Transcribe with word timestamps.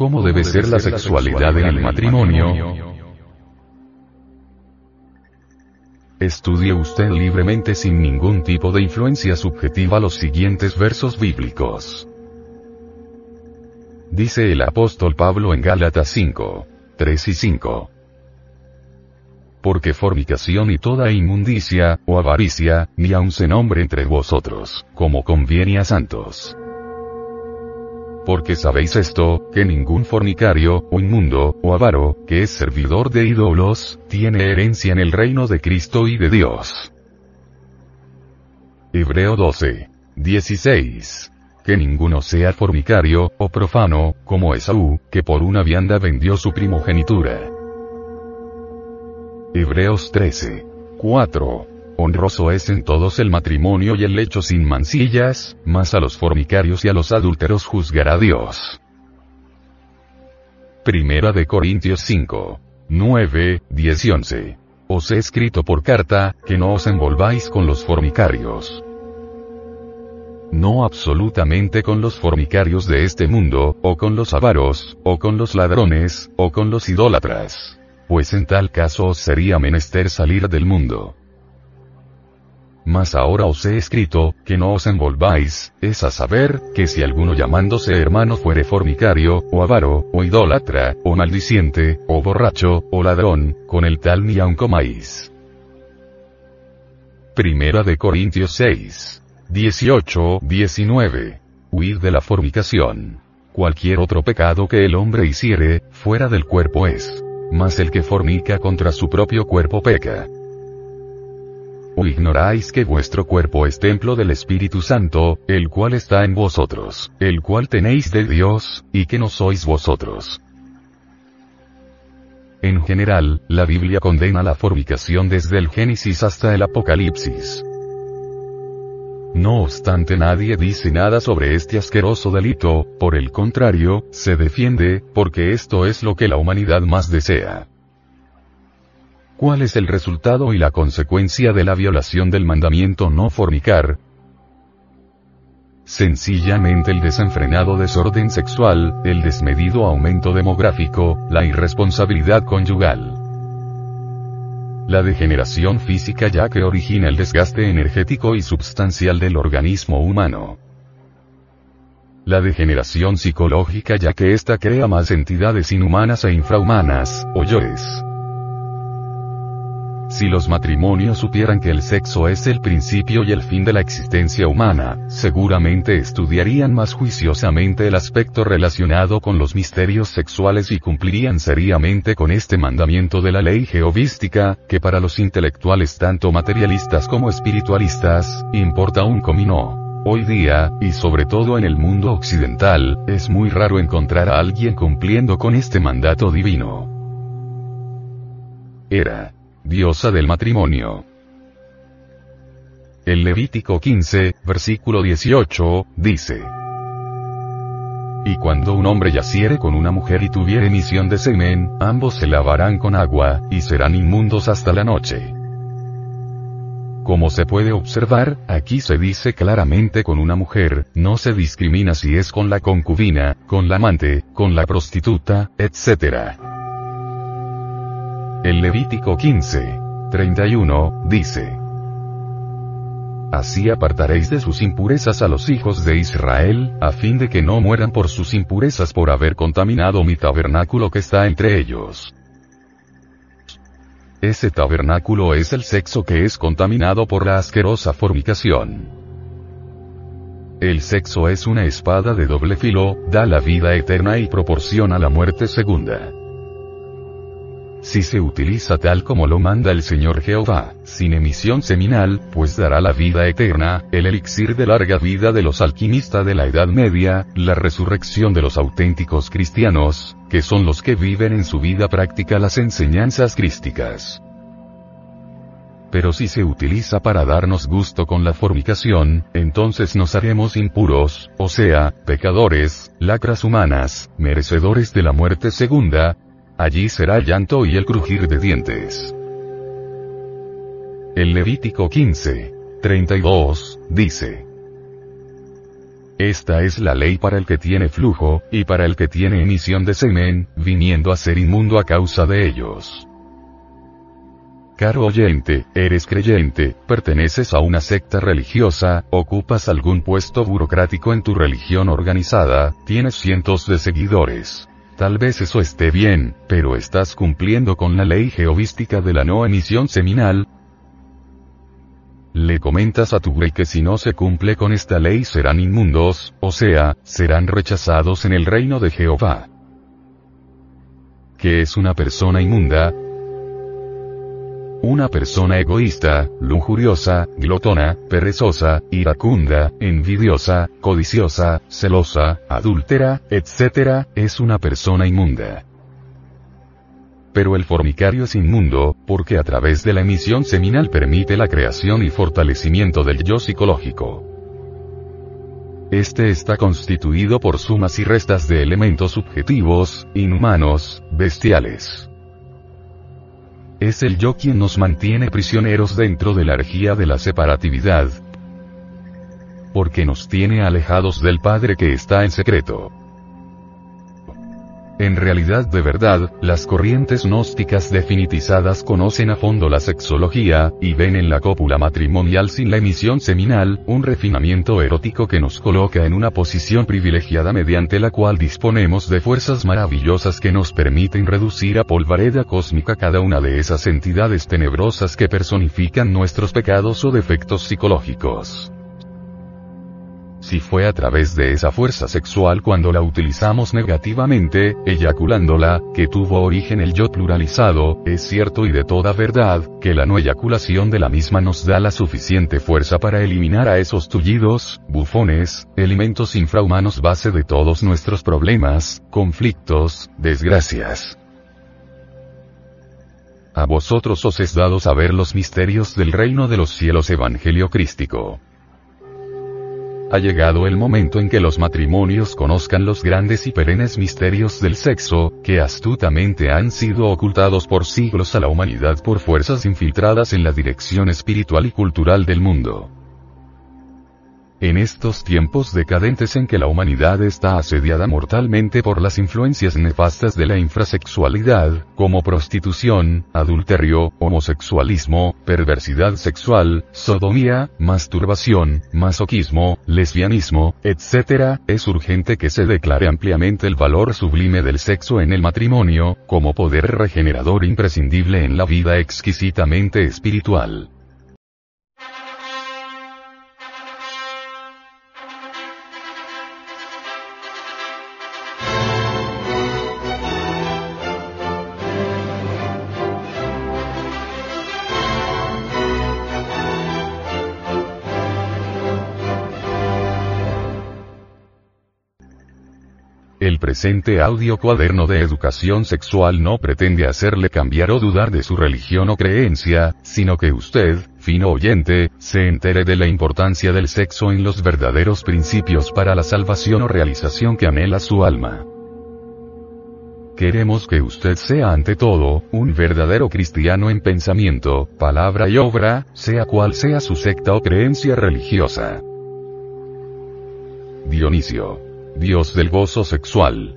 ¿Cómo 0.00 0.22
debe 0.22 0.44
ser 0.44 0.66
la 0.66 0.78
sexualidad 0.78 1.58
en 1.58 1.66
el 1.66 1.80
matrimonio? 1.82 2.74
Estudie 6.18 6.72
usted 6.72 7.10
libremente 7.10 7.74
sin 7.74 8.00
ningún 8.00 8.42
tipo 8.42 8.72
de 8.72 8.80
influencia 8.80 9.36
subjetiva 9.36 10.00
los 10.00 10.14
siguientes 10.14 10.78
versos 10.78 11.20
bíblicos. 11.20 12.08
Dice 14.10 14.50
el 14.50 14.62
apóstol 14.62 15.16
Pablo 15.16 15.52
en 15.52 15.60
Gálatas 15.60 16.08
5, 16.08 16.66
3 16.96 17.28
y 17.28 17.34
5. 17.34 17.90
Porque 19.60 19.92
fornicación 19.92 20.70
y 20.70 20.78
toda 20.78 21.12
inmundicia, 21.12 22.00
o 22.06 22.18
avaricia, 22.18 22.88
ni 22.96 23.12
aun 23.12 23.30
se 23.30 23.46
nombre 23.46 23.82
entre 23.82 24.06
vosotros, 24.06 24.86
como 24.94 25.24
conviene 25.24 25.76
a 25.76 25.84
santos 25.84 26.56
porque 28.24 28.56
sabéis 28.56 28.96
esto, 28.96 29.50
que 29.52 29.64
ningún 29.64 30.04
fornicario, 30.04 30.84
o 30.90 31.00
inmundo, 31.00 31.56
o 31.62 31.74
avaro, 31.74 32.16
que 32.26 32.42
es 32.42 32.50
servidor 32.50 33.10
de 33.10 33.26
ídolos, 33.26 33.98
tiene 34.08 34.50
herencia 34.50 34.92
en 34.92 34.98
el 34.98 35.12
reino 35.12 35.46
de 35.46 35.60
Cristo 35.60 36.06
y 36.08 36.16
de 36.16 36.30
Dios. 36.30 36.92
Hebreo 38.92 39.36
12. 39.36 39.88
16. 40.16 41.32
Que 41.64 41.76
ninguno 41.76 42.20
sea 42.20 42.52
fornicario, 42.52 43.32
o 43.38 43.48
profano, 43.48 44.14
como 44.24 44.54
Esaú, 44.54 45.00
que 45.10 45.22
por 45.22 45.42
una 45.42 45.62
vianda 45.62 45.98
vendió 45.98 46.36
su 46.36 46.52
primogenitura. 46.52 47.50
Hebreos 49.54 50.10
13. 50.12 50.66
4 50.98 51.79
honroso 52.02 52.50
es 52.50 52.68
en 52.70 52.82
todos 52.82 53.18
el 53.18 53.30
matrimonio 53.30 53.94
y 53.94 54.04
el 54.04 54.14
lecho 54.14 54.42
sin 54.42 54.64
mancillas, 54.64 55.56
mas 55.64 55.94
a 55.94 56.00
los 56.00 56.16
fornicarios 56.16 56.84
y 56.84 56.88
a 56.88 56.92
los 56.92 57.12
adúlteros 57.12 57.64
juzgará 57.64 58.18
Dios. 58.18 58.80
Primera 60.84 61.32
de 61.32 61.46
Corintios 61.46 62.00
5. 62.00 62.60
9, 62.88 63.62
10 63.68 64.04
y 64.04 64.10
11. 64.10 64.58
Os 64.88 65.10
he 65.12 65.18
escrito 65.18 65.62
por 65.62 65.82
carta, 65.82 66.34
que 66.44 66.58
no 66.58 66.72
os 66.72 66.86
envolváis 66.86 67.48
con 67.48 67.66
los 67.66 67.84
fornicarios. 67.84 68.82
No 70.50 70.84
absolutamente 70.84 71.84
con 71.84 72.00
los 72.00 72.18
fornicarios 72.18 72.86
de 72.86 73.04
este 73.04 73.28
mundo, 73.28 73.76
o 73.82 73.96
con 73.96 74.16
los 74.16 74.34
avaros, 74.34 74.98
o 75.04 75.18
con 75.18 75.38
los 75.38 75.54
ladrones, 75.54 76.32
o 76.36 76.50
con 76.50 76.70
los 76.70 76.88
idólatras. 76.88 77.78
Pues 78.08 78.32
en 78.32 78.46
tal 78.46 78.72
caso 78.72 79.06
os 79.06 79.18
sería 79.18 79.60
menester 79.60 80.10
salir 80.10 80.48
del 80.48 80.66
mundo. 80.66 81.14
Mas 82.84 83.14
ahora 83.14 83.46
os 83.46 83.64
he 83.66 83.76
escrito, 83.76 84.34
que 84.44 84.56
no 84.56 84.72
os 84.72 84.86
envolváis, 84.86 85.72
es 85.80 86.02
a 86.02 86.10
saber, 86.10 86.60
que 86.74 86.86
si 86.86 87.02
alguno 87.02 87.34
llamándose 87.34 87.94
hermano 87.94 88.36
fuere 88.36 88.64
fornicario, 88.64 89.44
o 89.52 89.62
avaro, 89.62 90.06
o 90.12 90.24
idólatra, 90.24 90.96
o 91.04 91.14
maldiciente, 91.14 91.98
o 92.08 92.22
borracho, 92.22 92.84
o 92.90 93.02
ladrón, 93.02 93.56
con 93.66 93.84
el 93.84 94.00
tal 94.00 94.24
ni 94.26 94.38
aun 94.38 94.54
comáis. 94.54 95.30
Primera 97.34 97.82
de 97.82 97.96
Corintios 97.96 98.52
6. 98.52 99.22
18, 99.48 100.40
19. 100.42 101.40
Huid 101.70 101.98
de 101.98 102.10
la 102.10 102.20
fornicación. 102.20 103.20
Cualquier 103.52 103.98
otro 103.98 104.22
pecado 104.22 104.68
que 104.68 104.84
el 104.84 104.94
hombre 104.94 105.26
hiciere, 105.26 105.82
fuera 105.90 106.28
del 106.28 106.44
cuerpo 106.44 106.86
es. 106.86 107.22
Mas 107.52 107.78
el 107.78 107.90
que 107.90 108.02
fornica 108.02 108.58
contra 108.58 108.92
su 108.92 109.08
propio 109.08 109.44
cuerpo 109.44 109.82
peca. 109.82 110.26
¿O 112.02 112.06
ignoráis 112.06 112.72
que 112.72 112.82
vuestro 112.84 113.26
cuerpo 113.26 113.66
es 113.66 113.78
templo 113.78 114.16
del 114.16 114.30
Espíritu 114.30 114.80
Santo, 114.80 115.38
el 115.46 115.68
cual 115.68 115.92
está 115.92 116.24
en 116.24 116.34
vosotros, 116.34 117.12
el 117.20 117.42
cual 117.42 117.68
tenéis 117.68 118.10
de 118.10 118.24
Dios, 118.24 118.86
y 118.90 119.04
que 119.04 119.18
no 119.18 119.28
sois 119.28 119.66
vosotros? 119.66 120.40
En 122.62 122.82
general, 122.86 123.42
la 123.48 123.66
Biblia 123.66 124.00
condena 124.00 124.42
la 124.42 124.54
fornicación 124.54 125.28
desde 125.28 125.58
el 125.58 125.68
Génesis 125.68 126.22
hasta 126.22 126.54
el 126.54 126.62
Apocalipsis. 126.62 127.62
No 129.34 129.60
obstante 129.64 130.16
nadie 130.16 130.56
dice 130.56 130.90
nada 130.90 131.20
sobre 131.20 131.54
este 131.54 131.76
asqueroso 131.76 132.30
delito, 132.30 132.86
por 132.98 133.14
el 133.14 133.30
contrario, 133.30 134.06
se 134.10 134.36
defiende, 134.36 135.04
porque 135.12 135.52
esto 135.52 135.84
es 135.84 136.02
lo 136.02 136.16
que 136.16 136.28
la 136.28 136.38
humanidad 136.38 136.80
más 136.80 137.10
desea. 137.10 137.69
¿Cuál 139.40 139.62
es 139.62 139.74
el 139.74 139.86
resultado 139.86 140.52
y 140.52 140.58
la 140.58 140.70
consecuencia 140.70 141.54
de 141.54 141.64
la 141.64 141.74
violación 141.74 142.30
del 142.30 142.44
mandamiento 142.44 143.08
no 143.08 143.30
fornicar? 143.30 143.96
Sencillamente 145.84 146.90
el 146.90 147.00
desenfrenado 147.00 147.78
desorden 147.78 148.28
sexual, 148.28 149.00
el 149.02 149.22
desmedido 149.22 149.86
aumento 149.86 150.34
demográfico, 150.34 151.16
la 151.30 151.46
irresponsabilidad 151.46 152.44
conyugal. 152.44 153.14
La 154.86 155.02
degeneración 155.02 155.80
física 155.80 156.28
ya 156.28 156.50
que 156.50 156.62
origina 156.62 157.08
el 157.08 157.16
desgaste 157.16 157.70
energético 157.70 158.34
y 158.34 158.42
substancial 158.42 159.18
del 159.18 159.38
organismo 159.38 160.02
humano. 160.02 160.58
La 162.26 162.42
degeneración 162.42 163.16
psicológica 163.16 163.96
ya 163.96 164.12
que 164.12 164.34
ésta 164.34 164.58
crea 164.58 164.86
más 164.86 165.10
entidades 165.10 165.72
inhumanas 165.72 166.26
e 166.26 166.32
infrahumanas, 166.34 167.26
o 167.34 167.42
yoes. 167.42 168.04
Si 170.10 170.28
los 170.28 170.48
matrimonios 170.48 171.18
supieran 171.18 171.60
que 171.60 171.70
el 171.70 171.82
sexo 171.82 172.26
es 172.26 172.48
el 172.48 172.60
principio 172.60 173.22
y 173.22 173.30
el 173.30 173.42
fin 173.42 173.64
de 173.64 173.72
la 173.72 173.80
existencia 173.80 174.48
humana, 174.48 174.98
seguramente 175.08 175.98
estudiarían 175.98 176.74
más 176.74 176.94
juiciosamente 176.94 177.86
el 177.86 177.94
aspecto 177.94 178.42
relacionado 178.42 179.20
con 179.20 179.38
los 179.38 179.54
misterios 179.54 180.08
sexuales 180.08 180.72
y 180.72 180.80
cumplirían 180.80 181.38
seriamente 181.38 182.16
con 182.16 182.32
este 182.32 182.58
mandamiento 182.58 183.22
de 183.22 183.30
la 183.30 183.40
ley 183.40 183.66
geovística, 183.66 184.58
que 184.68 184.80
para 184.80 184.98
los 184.98 185.20
intelectuales 185.20 185.96
tanto 185.96 186.32
materialistas 186.32 187.06
como 187.06 187.30
espiritualistas, 187.30 188.44
importa 188.52 189.04
un 189.04 189.20
comino. 189.20 190.02
Hoy 190.04 190.24
día, 190.24 190.72
y 190.80 190.90
sobre 190.90 191.24
todo 191.24 191.56
en 191.56 191.62
el 191.62 191.76
mundo 191.76 192.10
occidental, 192.12 192.98
es 193.06 193.30
muy 193.30 193.48
raro 193.48 193.78
encontrar 193.78 194.28
a 194.28 194.40
alguien 194.40 194.74
cumpliendo 194.74 195.38
con 195.38 195.54
este 195.54 195.78
mandato 195.78 196.32
divino. 196.32 196.88
Era 198.90 199.34
diosa 199.64 200.10
del 200.10 200.26
matrimonio. 200.26 201.04
El 203.06 203.24
Levítico 203.24 203.80
15, 203.80 204.34
versículo 204.44 205.02
18, 205.02 205.86
dice. 205.96 206.42
Y 208.24 208.36
cuando 208.36 208.74
un 208.74 208.86
hombre 208.86 209.10
yaciere 209.10 209.58
con 209.58 209.74
una 209.74 209.90
mujer 209.90 210.22
y 210.22 210.28
tuviere 210.28 210.66
emisión 210.66 211.08
de 211.08 211.18
semen, 211.18 211.70
ambos 211.80 212.16
se 212.16 212.26
lavarán 212.26 212.78
con 212.78 212.94
agua, 212.94 213.40
y 213.50 213.62
serán 213.62 213.94
inmundos 213.94 214.48
hasta 214.48 214.72
la 214.72 214.84
noche. 214.84 215.34
Como 217.02 217.30
se 217.30 217.46
puede 217.46 217.72
observar, 217.72 218.36
aquí 218.46 218.80
se 218.80 218.98
dice 218.98 219.32
claramente 219.32 220.04
con 220.04 220.18
una 220.18 220.36
mujer, 220.36 220.86
no 220.94 221.16
se 221.16 221.32
discrimina 221.32 221.94
si 221.94 222.16
es 222.16 222.30
con 222.30 222.50
la 222.50 222.60
concubina, 222.60 223.36
con 223.46 223.68
la 223.68 223.76
amante, 223.76 224.22
con 224.34 224.54
la 224.54 224.66
prostituta, 224.66 225.50
etc. 225.56 226.49
El 228.42 228.62
Levítico 228.62 229.18
15. 229.18 229.80
31, 230.10 231.04
dice. 231.06 231.58
Así 233.30 233.68
apartaréis 233.68 234.30
de 234.30 234.40
sus 234.40 234.62
impurezas 234.62 235.20
a 235.20 235.28
los 235.28 235.50
hijos 235.50 235.84
de 235.84 235.98
Israel, 235.98 236.72
a 236.80 236.90
fin 236.90 237.18
de 237.18 237.28
que 237.28 237.42
no 237.42 237.60
mueran 237.60 237.92
por 237.92 238.08
sus 238.08 238.32
impurezas 238.32 238.94
por 238.94 239.10
haber 239.10 239.36
contaminado 239.36 240.02
mi 240.04 240.16
tabernáculo 240.16 240.90
que 240.90 241.00
está 241.00 241.26
entre 241.26 241.58
ellos. 241.58 242.14
Ese 244.22 244.50
tabernáculo 244.50 245.34
es 245.34 245.52
el 245.52 245.62
sexo 245.62 246.02
que 246.02 246.24
es 246.24 246.38
contaminado 246.38 247.06
por 247.06 247.26
la 247.26 247.36
asquerosa 247.36 247.92
fornicación. 247.92 248.88
El 250.62 250.80
sexo 250.80 251.28
es 251.28 251.46
una 251.46 251.66
espada 251.66 252.14
de 252.14 252.24
doble 252.24 252.56
filo, 252.56 252.96
da 253.10 253.26
la 253.26 253.40
vida 253.40 253.74
eterna 253.74 254.16
y 254.16 254.28
proporciona 254.28 254.98
la 254.98 255.10
muerte 255.10 255.46
segunda. 255.46 256.10
Si 257.82 258.02
se 258.02 258.20
utiliza 258.20 258.76
tal 258.76 259.04
como 259.04 259.26
lo 259.26 259.38
manda 259.38 259.70
el 259.70 259.82
Señor 259.82 260.20
Jehová, 260.20 260.74
sin 260.84 261.14
emisión 261.14 261.62
seminal, 261.62 262.20
pues 262.30 262.56
dará 262.56 262.80
la 262.80 262.92
vida 262.92 263.26
eterna, 263.26 263.84
el 263.90 264.06
elixir 264.06 264.54
de 264.54 264.66
larga 264.66 264.98
vida 264.98 265.32
de 265.32 265.42
los 265.42 265.62
alquimistas 265.62 266.26
de 266.26 266.34
la 266.34 266.46
Edad 266.46 266.68
Media, 266.68 267.26
la 267.34 267.54
resurrección 267.54 268.34
de 268.34 268.42
los 268.42 268.58
auténticos 268.58 269.30
cristianos, 269.30 270.14
que 270.28 270.42
son 270.42 270.66
los 270.66 270.82
que 270.82 270.94
viven 270.94 271.32
en 271.32 271.44
su 271.44 271.58
vida 271.58 271.88
práctica 271.88 272.38
las 272.38 272.58
enseñanzas 272.58 273.34
crísticas. 273.34 274.22
Pero 275.90 276.12
si 276.12 276.28
se 276.28 276.44
utiliza 276.44 277.00
para 277.00 277.24
darnos 277.24 277.66
gusto 277.66 278.06
con 278.06 278.24
la 278.24 278.34
fornicación, 278.34 279.24
entonces 279.34 279.96
nos 279.96 280.14
haremos 280.14 280.56
impuros, 280.56 281.30
o 281.38 281.48
sea, 281.48 281.92
pecadores, 282.06 282.94
lacras 283.00 283.42
humanas, 283.42 284.10
merecedores 284.16 284.92
de 284.92 285.02
la 285.02 285.12
muerte 285.12 285.50
segunda, 285.50 286.16
Allí 286.60 286.90
será 286.90 287.20
llanto 287.20 287.64
y 287.64 287.78
el 287.78 287.86
crujir 287.86 288.28
de 288.28 288.38
dientes. 288.38 289.14
El 291.16 291.32
Levítico 291.32 291.88
15. 291.88 292.52
32, 292.82 293.80
dice. 293.88 294.44
Esta 296.18 296.62
es 296.62 296.78
la 296.78 296.94
ley 296.94 297.16
para 297.16 297.38
el 297.38 297.46
que 297.46 297.56
tiene 297.56 297.88
flujo, 297.88 298.42
y 298.52 298.64
para 298.64 298.84
el 298.84 298.94
que 298.94 299.08
tiene 299.08 299.42
emisión 299.42 299.86
de 299.86 299.94
semen, 299.94 300.48
viniendo 300.54 301.12
a 301.12 301.16
ser 301.16 301.38
inmundo 301.38 301.78
a 301.78 301.84
causa 301.84 302.26
de 302.26 302.48
ellos. 302.48 303.08
Caro 304.76 305.06
oyente, 305.06 305.64
eres 305.74 306.06
creyente, 306.06 306.76
perteneces 306.86 307.54
a 307.54 307.60
una 307.60 307.80
secta 307.80 308.20
religiosa, 308.20 309.06
ocupas 309.08 309.70
algún 309.70 310.02
puesto 310.02 310.44
burocrático 310.44 311.14
en 311.14 311.22
tu 311.22 311.34
religión 311.34 311.88
organizada, 311.88 312.74
tienes 312.84 313.14
cientos 313.14 313.66
de 313.66 313.78
seguidores. 313.78 314.69
Tal 315.00 315.16
vez 315.16 315.40
eso 315.40 315.60
esté 315.60 315.90
bien, 315.90 316.34
pero 316.46 316.76
estás 316.76 317.14
cumpliendo 317.14 317.74
con 317.74 317.96
la 317.96 318.04
ley 318.04 318.28
geovística 318.28 319.00
de 319.00 319.14
la 319.14 319.24
no 319.24 319.46
emisión 319.46 319.88
seminal. 319.88 320.46
Le 322.34 322.60
comentas 322.60 323.14
a 323.14 323.20
tu 323.20 323.32
rey 323.32 323.50
que 323.50 323.64
si 323.64 323.80
no 323.80 323.96
se 323.96 324.12
cumple 324.12 324.56
con 324.56 324.74
esta 324.74 324.98
ley 324.98 325.24
serán 325.24 325.58
inmundos, 325.58 326.34
o 326.40 326.52
sea, 326.52 326.98
serán 327.02 327.46
rechazados 327.46 328.26
en 328.26 328.34
el 328.34 328.44
reino 328.44 328.78
de 328.78 328.90
Jehová. 328.90 329.48
¿Qué 331.38 331.62
es 331.62 331.78
una 331.78 331.94
persona 331.94 332.42
inmunda? 332.42 332.92
Una 334.82 335.08
persona 335.08 335.58
egoísta, 335.58 336.30
lujuriosa, 336.40 337.28
glotona, 337.36 337.98
perezosa, 338.08 338.80
iracunda, 338.90 339.70
envidiosa, 339.78 340.70
codiciosa, 340.80 341.60
celosa, 341.68 342.40
adúltera, 342.48 343.20
etc., 343.28 344.06
es 344.14 344.40
una 344.40 344.58
persona 344.58 345.06
inmunda. 345.06 345.66
Pero 347.34 347.56
el 347.56 347.64
formicario 347.64 348.24
es 348.24 348.34
inmundo, 348.34 348.96
porque 349.06 349.36
a 349.36 349.42
través 349.42 349.84
de 349.84 349.92
la 349.92 350.00
emisión 350.00 350.44
seminal 350.44 350.88
permite 350.88 351.36
la 351.36 351.46
creación 351.46 352.02
y 352.02 352.08
fortalecimiento 352.08 353.04
del 353.04 353.22
yo 353.22 353.38
psicológico. 353.38 354.24
Este 355.90 356.30
está 356.30 356.56
constituido 356.56 357.38
por 357.38 357.58
sumas 357.58 357.98
y 357.98 358.04
restas 358.04 358.48
de 358.48 358.62
elementos 358.62 359.12
subjetivos, 359.12 360.06
inhumanos, 360.14 361.02
bestiales. 361.12 362.09
Es 363.80 364.02
el 364.02 364.18
yo 364.18 364.36
quien 364.36 364.58
nos 364.58 364.76
mantiene 364.76 365.30
prisioneros 365.30 365.96
dentro 365.96 366.34
de 366.34 366.44
la 366.44 366.52
energía 366.52 366.94
de 366.94 367.06
la 367.06 367.18
separatividad. 367.18 368.10
Porque 369.72 370.04
nos 370.04 370.28
tiene 370.28 370.62
alejados 370.62 371.22
del 371.22 371.38
Padre 371.38 371.76
que 371.76 371.94
está 371.94 372.24
en 372.24 372.30
secreto. 372.30 372.92
En 375.00 375.16
realidad 375.16 375.66
de 375.66 375.80
verdad, 375.80 376.30
las 376.42 376.66
corrientes 376.66 377.24
gnósticas 377.24 377.90
definitizadas 377.90 378.84
conocen 378.84 379.30
a 379.30 379.36
fondo 379.36 379.70
la 379.70 379.80
sexología, 379.80 380.74
y 380.78 380.92
ven 380.92 381.16
en 381.16 381.30
la 381.30 381.40
cópula 381.40 381.78
matrimonial 381.78 382.50
sin 382.50 382.70
la 382.70 382.76
emisión 382.76 383.18
seminal, 383.18 383.80
un 383.86 384.02
refinamiento 384.02 384.82
erótico 384.82 385.26
que 385.26 385.40
nos 385.40 385.58
coloca 385.58 386.04
en 386.04 386.12
una 386.12 386.32
posición 386.32 386.84
privilegiada 386.84 387.50
mediante 387.54 387.98
la 387.98 388.10
cual 388.10 388.36
disponemos 388.36 389.08
de 389.08 389.22
fuerzas 389.22 389.64
maravillosas 389.64 390.38
que 390.38 390.52
nos 390.52 390.74
permiten 390.74 391.24
reducir 391.24 391.78
a 391.78 391.84
polvareda 391.84 392.44
cósmica 392.44 392.94
cada 392.94 393.20
una 393.20 393.40
de 393.40 393.58
esas 393.58 393.86
entidades 393.86 394.48
tenebrosas 394.48 395.16
que 395.16 395.30
personifican 395.30 396.12
nuestros 396.12 396.52
pecados 396.52 397.06
o 397.06 397.10
defectos 397.10 397.62
psicológicos. 397.62 398.70
Si 400.40 400.58
fue 400.58 400.86
a 400.86 400.92
través 400.94 401.36
de 401.36 401.52
esa 401.52 401.70
fuerza 401.70 402.08
sexual 402.08 402.62
cuando 402.62 402.92
la 402.92 403.02
utilizamos 403.02 403.74
negativamente, 403.74 404.74
eyaculándola, 404.86 405.82
que 405.92 406.08
tuvo 406.08 406.40
origen 406.40 406.80
el 406.80 406.94
yo 406.94 407.12
pluralizado, 407.12 408.02
es 408.06 408.22
cierto 408.22 408.64
y 408.64 408.72
de 408.72 408.84
toda 408.84 409.12
verdad, 409.12 409.68
que 409.82 409.94
la 409.94 410.06
no 410.06 410.16
eyaculación 410.16 410.90
de 410.90 410.98
la 410.98 411.10
misma 411.10 411.42
nos 411.42 411.66
da 411.66 411.78
la 411.78 411.90
suficiente 411.90 412.58
fuerza 412.58 412.98
para 412.98 413.22
eliminar 413.22 413.68
a 413.68 413.78
esos 413.78 414.08
tullidos, 414.08 414.80
bufones, 414.88 415.68
elementos 415.76 416.34
infrahumanos 416.34 417.02
base 417.02 417.30
de 417.30 417.44
todos 417.44 417.82
nuestros 417.82 418.22
problemas, 418.22 419.02
conflictos, 419.10 420.10
desgracias. 420.16 421.18
A 423.52 423.66
vosotros 423.66 424.24
os 424.24 424.40
es 424.40 424.54
dado 424.54 424.80
saber 424.80 425.12
los 425.12 425.34
misterios 425.34 425.94
del 425.94 426.12
reino 426.12 426.48
de 426.48 426.56
los 426.56 426.70
cielos 426.70 427.10
evangelio 427.10 427.68
crístico. 427.68 428.40
Ha 430.12 430.18
llegado 430.18 430.66
el 430.66 430.76
momento 430.76 431.20
en 431.20 431.28
que 431.28 431.38
los 431.38 431.60
matrimonios 431.60 432.34
conozcan 432.34 432.84
los 432.84 433.04
grandes 433.04 433.46
y 433.46 433.52
perennes 433.52 433.96
misterios 433.96 434.60
del 434.60 434.74
sexo, 434.74 435.32
que 435.44 435.60
astutamente 435.60 436.50
han 436.50 436.72
sido 436.72 437.06
ocultados 437.06 437.68
por 437.68 437.86
siglos 437.86 438.34
a 438.34 438.40
la 438.40 438.48
humanidad 438.48 439.00
por 439.04 439.20
fuerzas 439.20 439.64
infiltradas 439.66 440.32
en 440.32 440.42
la 440.42 440.50
dirección 440.50 441.10
espiritual 441.10 441.66
y 441.66 441.70
cultural 441.70 442.26
del 442.26 442.40
mundo. 442.40 442.99
En 444.62 444.76
estos 444.76 445.24
tiempos 445.24 445.72
decadentes 445.72 446.36
en 446.36 446.46
que 446.46 446.58
la 446.58 446.66
humanidad 446.66 447.22
está 447.22 447.56
asediada 447.56 448.06
mortalmente 448.06 448.82
por 448.82 449.00
las 449.00 449.16
influencias 449.18 449.74
nefastas 449.74 450.36
de 450.36 450.44
la 450.44 450.58
infrasexualidad, 450.58 451.86
como 451.94 452.20
prostitución, 452.20 453.24
adulterio, 453.32 454.12
homosexualismo, 454.18 455.34
perversidad 455.46 456.16
sexual, 456.16 456.84
sodomía, 456.92 457.70
masturbación, 457.78 458.82
masoquismo, 458.92 459.78
lesbianismo, 459.86 460.74
etc., 460.82 461.58
es 461.66 461.88
urgente 461.88 462.36
que 462.36 462.50
se 462.50 462.66
declare 462.66 463.08
ampliamente 463.08 463.66
el 463.66 463.76
valor 463.76 464.12
sublime 464.12 464.60
del 464.60 464.78
sexo 464.78 465.22
en 465.22 465.32
el 465.32 465.40
matrimonio, 465.40 466.18
como 466.26 466.52
poder 466.52 466.98
regenerador 466.98 467.64
imprescindible 467.64 468.44
en 468.44 468.58
la 468.58 468.66
vida 468.66 468.98
exquisitamente 468.98 470.04
espiritual. 470.04 470.90
El 493.50 493.58
presente 493.58 494.20
audio 494.20 494.58
cuaderno 494.58 495.08
de 495.08 495.18
educación 495.18 495.84
sexual 495.84 496.40
no 496.40 496.58
pretende 496.58 497.08
hacerle 497.08 497.50
cambiar 497.50 497.90
o 497.90 497.98
dudar 497.98 498.30
de 498.30 498.44
su 498.44 498.54
religión 498.54 499.10
o 499.10 499.16
creencia, 499.16 499.96
sino 500.02 500.36
que 500.36 500.52
usted, 500.52 500.98
fino 501.18 501.50
oyente, 501.50 502.12
se 502.18 502.46
entere 502.46 502.84
de 502.84 502.94
la 502.94 503.08
importancia 503.08 503.72
del 503.72 503.88
sexo 503.88 504.30
en 504.30 504.44
los 504.44 504.62
verdaderos 504.62 505.24
principios 505.24 505.90
para 505.90 506.14
la 506.14 506.22
salvación 506.22 506.82
o 506.82 506.86
realización 506.86 507.56
que 507.56 507.66
anhela 507.66 507.98
su 507.98 508.24
alma. 508.24 508.64
Queremos 510.36 510.86
que 510.86 511.02
usted 511.02 511.34
sea 511.34 511.72
ante 511.72 511.96
todo, 511.96 512.44
un 512.52 512.72
verdadero 512.72 513.28
cristiano 513.28 513.90
en 513.90 514.00
pensamiento, 514.00 514.88
palabra 514.96 515.48
y 515.48 515.58
obra, 515.58 516.06
sea 516.12 516.44
cual 516.44 516.72
sea 516.74 517.00
su 517.00 517.16
secta 517.16 517.52
o 517.54 517.60
creencia 517.60 518.14
religiosa. 518.14 519.02
Dionisio 521.06 521.89
Dios 522.16 522.54
del 522.54 522.68
gozo 522.68 523.04
sexual. 523.04 523.76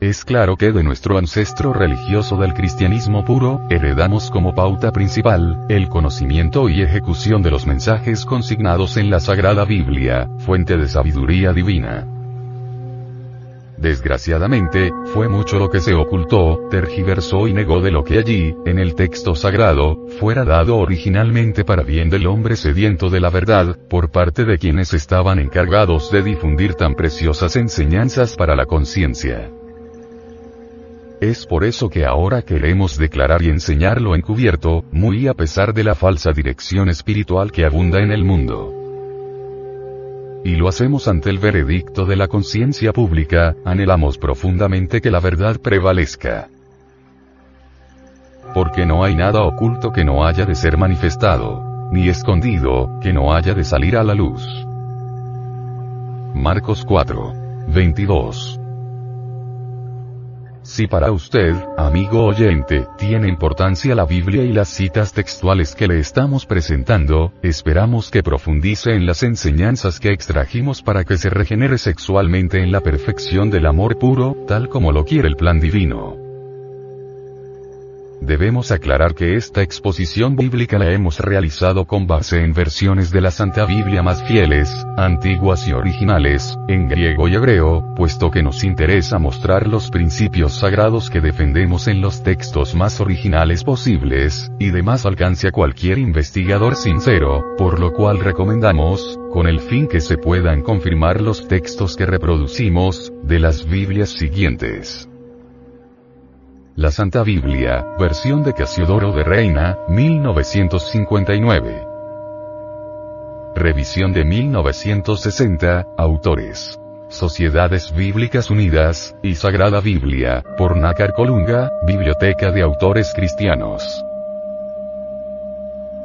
Es 0.00 0.24
claro 0.24 0.56
que 0.56 0.72
de 0.72 0.82
nuestro 0.82 1.16
ancestro 1.16 1.72
religioso 1.72 2.36
del 2.36 2.52
cristianismo 2.52 3.24
puro, 3.24 3.66
heredamos 3.70 4.30
como 4.30 4.54
pauta 4.54 4.92
principal, 4.92 5.64
el 5.68 5.88
conocimiento 5.88 6.68
y 6.68 6.82
ejecución 6.82 7.42
de 7.42 7.50
los 7.50 7.66
mensajes 7.66 8.26
consignados 8.26 8.96
en 8.96 9.08
la 9.10 9.20
Sagrada 9.20 9.64
Biblia, 9.64 10.28
fuente 10.40 10.76
de 10.76 10.88
sabiduría 10.88 11.52
divina. 11.52 12.13
Desgraciadamente, 13.76 14.92
fue 15.06 15.28
mucho 15.28 15.58
lo 15.58 15.68
que 15.68 15.80
se 15.80 15.94
ocultó, 15.94 16.68
tergiversó 16.70 17.48
y 17.48 17.52
negó 17.52 17.80
de 17.80 17.90
lo 17.90 18.04
que 18.04 18.18
allí, 18.18 18.54
en 18.66 18.78
el 18.78 18.94
texto 18.94 19.34
sagrado, 19.34 20.06
fuera 20.20 20.44
dado 20.44 20.76
originalmente 20.76 21.64
para 21.64 21.82
bien 21.82 22.08
del 22.08 22.26
hombre 22.26 22.56
sediento 22.56 23.10
de 23.10 23.20
la 23.20 23.30
verdad, 23.30 23.76
por 23.88 24.10
parte 24.10 24.44
de 24.44 24.58
quienes 24.58 24.94
estaban 24.94 25.38
encargados 25.38 26.10
de 26.12 26.22
difundir 26.22 26.74
tan 26.74 26.94
preciosas 26.94 27.56
enseñanzas 27.56 28.36
para 28.36 28.54
la 28.54 28.66
conciencia. 28.66 29.50
Es 31.20 31.46
por 31.46 31.64
eso 31.64 31.88
que 31.88 32.04
ahora 32.04 32.42
queremos 32.42 32.96
declarar 32.96 33.42
y 33.42 33.48
enseñarlo 33.48 34.14
encubierto, 34.14 34.84
muy 34.92 35.26
a 35.26 35.34
pesar 35.34 35.74
de 35.74 35.82
la 35.82 35.94
falsa 35.94 36.32
dirección 36.32 36.88
espiritual 36.88 37.50
que 37.50 37.64
abunda 37.64 38.00
en 38.00 38.12
el 38.12 38.24
mundo 38.24 38.83
y 40.44 40.56
lo 40.56 40.68
hacemos 40.68 41.08
ante 41.08 41.30
el 41.30 41.38
veredicto 41.38 42.04
de 42.04 42.16
la 42.16 42.28
conciencia 42.28 42.92
pública, 42.92 43.56
anhelamos 43.64 44.18
profundamente 44.18 45.00
que 45.00 45.10
la 45.10 45.18
verdad 45.18 45.58
prevalezca. 45.58 46.48
Porque 48.52 48.84
no 48.84 49.02
hay 49.02 49.16
nada 49.16 49.42
oculto 49.42 49.90
que 49.90 50.04
no 50.04 50.26
haya 50.26 50.44
de 50.44 50.54
ser 50.54 50.76
manifestado, 50.76 51.88
ni 51.90 52.10
escondido, 52.10 53.00
que 53.00 53.12
no 53.14 53.34
haya 53.34 53.54
de 53.54 53.64
salir 53.64 53.96
a 53.96 54.04
la 54.04 54.14
luz. 54.14 54.46
Marcos 56.34 56.84
4. 56.84 57.32
22. 57.68 58.60
Si 60.64 60.86
para 60.86 61.12
usted, 61.12 61.54
amigo 61.76 62.24
oyente, 62.24 62.88
tiene 62.96 63.28
importancia 63.28 63.94
la 63.94 64.06
Biblia 64.06 64.44
y 64.44 64.52
las 64.52 64.70
citas 64.70 65.12
textuales 65.12 65.74
que 65.74 65.86
le 65.86 65.98
estamos 65.98 66.46
presentando, 66.46 67.34
esperamos 67.42 68.10
que 68.10 68.22
profundice 68.22 68.94
en 68.94 69.04
las 69.04 69.22
enseñanzas 69.22 70.00
que 70.00 70.10
extrajimos 70.10 70.82
para 70.82 71.04
que 71.04 71.18
se 71.18 71.28
regenere 71.28 71.76
sexualmente 71.76 72.62
en 72.62 72.72
la 72.72 72.80
perfección 72.80 73.50
del 73.50 73.66
amor 73.66 73.98
puro, 73.98 74.38
tal 74.48 74.70
como 74.70 74.90
lo 74.90 75.04
quiere 75.04 75.28
el 75.28 75.36
plan 75.36 75.60
divino. 75.60 76.23
Debemos 78.26 78.72
aclarar 78.72 79.14
que 79.14 79.36
esta 79.36 79.60
exposición 79.60 80.34
bíblica 80.34 80.78
la 80.78 80.90
hemos 80.90 81.20
realizado 81.20 81.84
con 81.84 82.06
base 82.06 82.42
en 82.42 82.54
versiones 82.54 83.10
de 83.10 83.20
la 83.20 83.30
Santa 83.30 83.66
Biblia 83.66 84.02
más 84.02 84.24
fieles, 84.24 84.86
antiguas 84.96 85.68
y 85.68 85.72
originales, 85.72 86.56
en 86.66 86.88
griego 86.88 87.28
y 87.28 87.34
hebreo, 87.34 87.84
puesto 87.94 88.30
que 88.30 88.42
nos 88.42 88.64
interesa 88.64 89.18
mostrar 89.18 89.66
los 89.66 89.90
principios 89.90 90.54
sagrados 90.54 91.10
que 91.10 91.20
defendemos 91.20 91.86
en 91.86 92.00
los 92.00 92.22
textos 92.22 92.74
más 92.74 92.98
originales 92.98 93.62
posibles, 93.62 94.50
y 94.58 94.70
de 94.70 94.82
más 94.82 95.04
alcance 95.04 95.48
a 95.48 95.52
cualquier 95.52 95.98
investigador 95.98 96.76
sincero, 96.76 97.44
por 97.58 97.78
lo 97.78 97.92
cual 97.92 98.20
recomendamos, 98.20 99.18
con 99.34 99.46
el 99.46 99.60
fin 99.60 99.86
que 99.86 100.00
se 100.00 100.16
puedan 100.16 100.62
confirmar 100.62 101.20
los 101.20 101.46
textos 101.46 101.94
que 101.94 102.06
reproducimos, 102.06 103.12
de 103.22 103.38
las 103.38 103.68
Biblias 103.68 104.08
siguientes. 104.08 105.10
La 106.76 106.90
Santa 106.90 107.22
Biblia, 107.22 107.86
versión 108.00 108.42
de 108.42 108.52
Casiodoro 108.52 109.12
de 109.12 109.22
Reina, 109.22 109.78
1959. 109.86 111.86
Revisión 113.54 114.12
de 114.12 114.24
1960, 114.24 115.86
autores. 115.96 116.76
Sociedades 117.10 117.94
Bíblicas 117.94 118.50
Unidas, 118.50 119.14
y 119.22 119.36
Sagrada 119.36 119.80
Biblia, 119.80 120.42
por 120.58 120.76
Nácar 120.76 121.12
Colunga, 121.12 121.70
Biblioteca 121.86 122.50
de 122.50 122.62
Autores 122.62 123.12
Cristianos. 123.14 124.04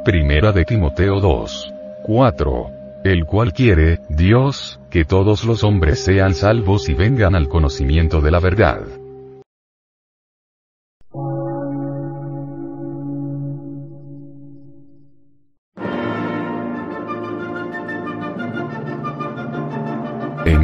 Primera 0.05 0.51
de 0.51 0.65
Timoteo 0.65 1.19
2. 1.19 1.73
4. 2.03 2.71
El 3.05 3.25
cual 3.25 3.53
quiere, 3.53 4.01
Dios, 4.07 4.79
que 4.91 5.03
todos 5.03 5.45
los 5.45 5.63
hombres 5.63 6.03
sean 6.03 6.35
salvos 6.35 6.89
y 6.89 6.93
vengan 6.93 7.33
al 7.33 7.47
conocimiento 7.47 8.21
de 8.21 8.29
la 8.29 8.39
verdad. 8.39 8.98